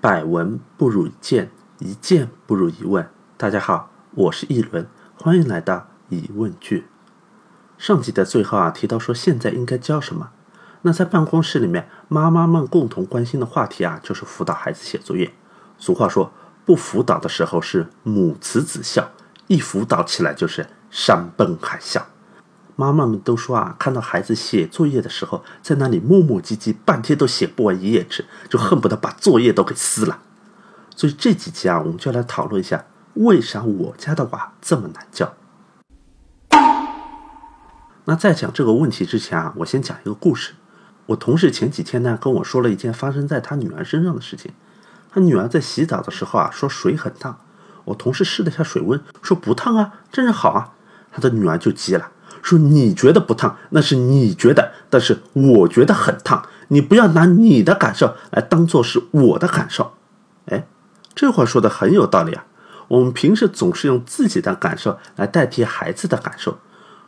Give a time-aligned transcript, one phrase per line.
[0.00, 3.06] 百闻不如一见，一见不如一问。
[3.36, 6.86] 大家好，我是一轮，欢迎来到疑问句。
[7.76, 10.30] 上集的最后啊，提到说现在应该教什么？
[10.80, 15.34] 那在办公室里面，妈妈们共同关心的话题啊，就是辅导孩子写作业。
[15.76, 16.32] 俗话说，
[16.64, 19.10] 不辅导的时候是母慈子孝，
[19.48, 22.00] 一辅导起来就是山崩海啸。
[22.80, 30.20] 妈妈们都说啊，看到孩子写作业的时候，在那里磨磨唧唧，半天都写不完一页纸，就恨不得把作业都给撕了。
[30.96, 35.34] 所以这几集啊，我们就来讨论一下，为啥我家的娃这么难教。
[38.06, 40.54] 那在讲这个问题之前啊，我先讲一个故事。
[41.04, 44.52] 我同事前几天呢跟我说了一件发生在他女儿身上的事情。
[45.12, 47.38] 他女儿在洗澡的时候啊，说水很烫。
[47.84, 50.72] 我同事试了一下水温，说不烫啊，正好啊。
[51.12, 52.12] 他的女儿就急了。
[52.42, 56.46] 说你觉得不烫，那是你觉得，但是我觉得很烫。
[56.68, 59.94] 你不要拿你的感受来当做是我的感受。
[60.46, 60.66] 哎，
[61.14, 62.46] 这话说的很有道理啊。
[62.88, 66.58] 我们平时总是用自己的感受来代替孩子的感受，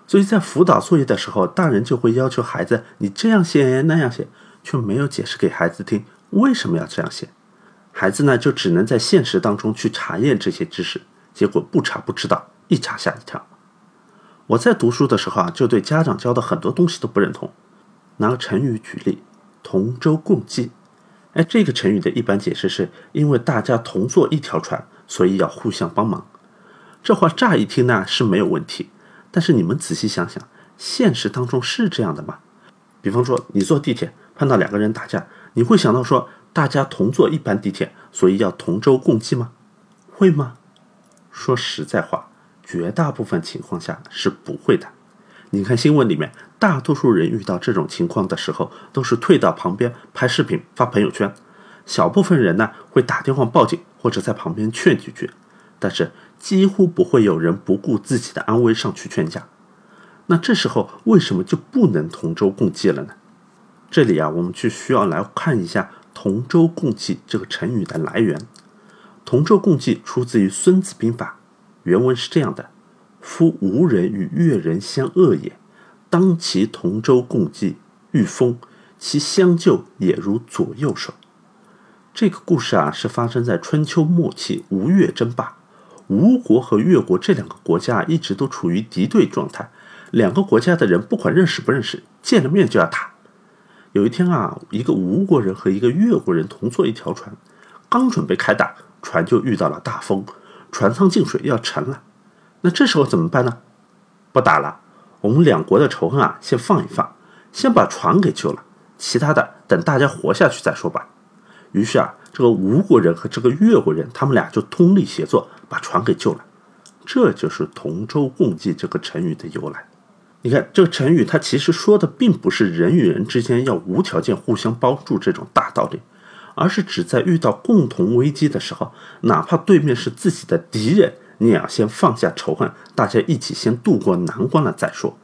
[0.07, 4.29] 所以在辅导作业的时候，大人就会要求孩子你这样写那样写，
[4.63, 7.29] 却没有解释给孩子听为什么要这样写。
[7.91, 11.01] 孩子呢，就只能在现实当中去查验这些知识，
[11.35, 13.45] 结果不查不知道，一查吓一跳。
[14.49, 17.53] 我在读书的时候啊，就对家长教的很多东西都不认同。
[18.19, 19.23] 拿个成语举例
[19.63, 20.71] ，“同舟共济”。
[21.33, 26.27] 哎，这个成语的一般解释是因为大家同坐一条船，所以要互相帮忙。
[27.03, 28.91] 这话乍一听呢是没有问题，
[29.31, 30.43] 但是你们仔细想想，
[30.77, 32.41] 现实当中是这样的吗？
[33.01, 39.53] 比方说，你坐地铁碰到两个人打架，你会想到说大家同坐一班地铁，所以要同舟共济吗？
[40.13, 40.55] 会吗？
[41.31, 42.29] 说实在话。
[42.73, 44.89] 绝大部分情况下是不会的。
[45.51, 51.35] 你看新闻里面，大多数人遇到这种情况的时候，都是退到旁边拍视频发朋友圈。
[51.85, 55.31] 小部分人呢会打电话报警，或者在旁边劝几句，
[55.79, 59.47] 但是几乎不会有人不顾自己的安危上去劝架。
[60.29, 63.15] 那这时候为什么就不能同舟共济了呢？
[63.91, 68.41] 这里啊，我们就需要来看一下“同舟共济”这个成语的来源。
[69.27, 71.37] “同舟共济”出自于《孙子兵法》。
[71.85, 72.71] 原文是这样的
[73.21, 75.57] ：“夫吴人与越人相恶也，
[76.09, 77.77] 当其同舟共济，
[78.13, 78.59] 遇风
[78.99, 81.15] 其相救也如左右手。”
[82.15, 85.57] 这个故事啊，是发生在春秋末期，吴越争霸。
[86.09, 89.71] 吴国和越国这两个国家一直都处于敌对状态，
[90.11, 93.15] 两个国家的人不管认识不认识，见了面就要打。
[93.93, 97.35] 有一天啊，一个吴国人和一个越国人同坐一条船，
[97.89, 100.25] 刚准备开打，船就遇到了大风。
[100.73, 102.03] 船舱进水要沉了，
[102.63, 103.59] 那这时候怎么办呢？
[104.33, 104.81] 不打了，
[105.21, 107.15] 我们两国的仇恨啊，先放一放，
[107.53, 108.65] 先把船给救了，
[108.97, 111.09] 其他的等大家活下去再说吧。
[111.73, 116.45] 于是啊，这个吴国人和这个越国人，他们俩就通力协作，把船给救了。
[117.05, 119.87] 这就是“同舟共济”这个成语的由来。
[120.41, 126.01] 你看，这个成语它其实说的并不是人与人之间要无条件互相帮助这种大道理。
[126.55, 128.93] 而是指在遇到共同危机的时候，
[129.23, 135.19] 哪怕对面是自己的敌人，你也要先放下仇恨，大家一起先渡过难关了再说。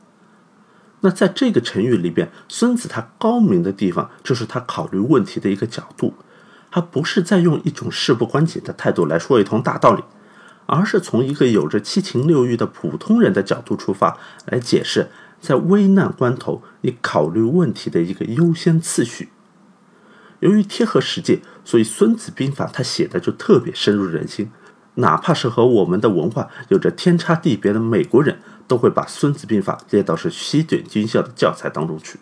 [1.01, 6.15] 那在这个成语里边，孙子他高明的地方就是他考虑问题的一个角度，
[6.71, 10.03] 他不是在用一种事不关己的态度来说一通大道理，
[10.67, 15.09] 而是从一个有着七情六欲的普通人的角度出发来解释，
[15.41, 19.29] 在危难关头你考虑问题的一个优先次序。
[20.41, 24.51] 由于贴合实际，所以《孙子兵法》他写的就特别深入人心。
[24.95, 32.19] 哪怕是和我们的文化有着天差地别的美国人，都会把《孙子兵法》列到是西点军校的教材当中去。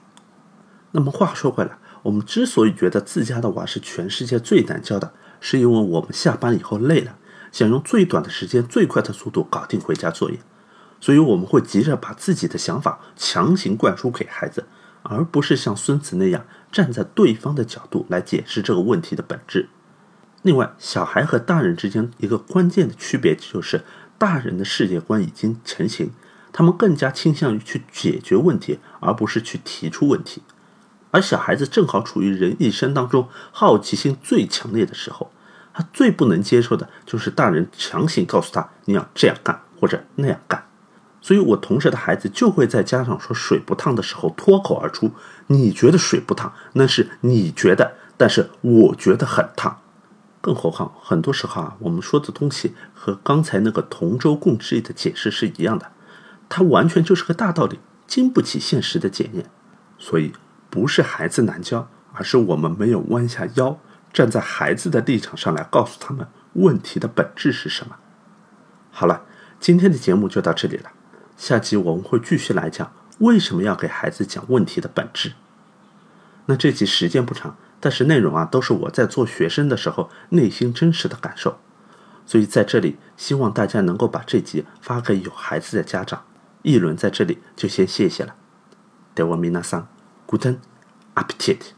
[0.92, 7.16] 那么话说回来，我们之所以觉得自家的娃是全世界最难教的，是因为我们下班以后累了，
[7.50, 10.38] 想用最短的时间、最快的速度搞定回家作业，
[11.00, 14.64] 所以我们会急着把自己的想法强行灌输给孩子。
[15.08, 19.68] 而不是像孙子那样站在对方的角度来解释这个问题的本质。
[20.42, 23.84] 另外，小孩和大人之间一个关键的区别就是，
[24.18, 26.12] 大人的世界观已经成型，
[26.52, 30.42] 他们更加倾向于去解决问题，而不是去提出问题。
[31.10, 35.32] 而小孩子正好处于人一生当中好奇心最强烈的时候，
[35.72, 40.66] 他最不能接受的就是大人强行告诉他你要这样干或者那样干。
[41.20, 45.10] 所以，我同事的孩子就会在家长说水不烫的时候脱口而出
[45.48, 49.80] ：“你觉得水不烫，那是你觉得，但是我觉得很烫。”
[50.40, 55.90] 更何况，很多时候啊，我们说的东西和刚才那个同舟共济的解释是一样的，
[56.48, 59.50] 它完全就是个大道理，经不起现实的检验。
[59.98, 60.32] 所以，
[60.70, 63.80] 不是孩子难教，而是我们没有弯下腰，
[64.12, 67.96] 站在孩子的立场上来告诉他们问题的本质是什么。
[68.92, 69.22] 好了，
[69.58, 70.92] 今天的节目就到这里了，
[71.36, 75.34] 下集我们会继续来讲为什么要给孩子讲问题的本质。
[76.46, 81.58] 那这集时间不长，但是内容啊都是我在做学生的时候内心真实的感受，
[82.24, 86.24] 所以在这里希望大家能够把这集发给有孩子的家长。
[86.62, 88.34] 一轮在这里就先谢谢了，
[89.14, 89.86] 德文米纳桑，
[90.24, 90.58] 古登，
[91.14, 91.75] 阿皮切。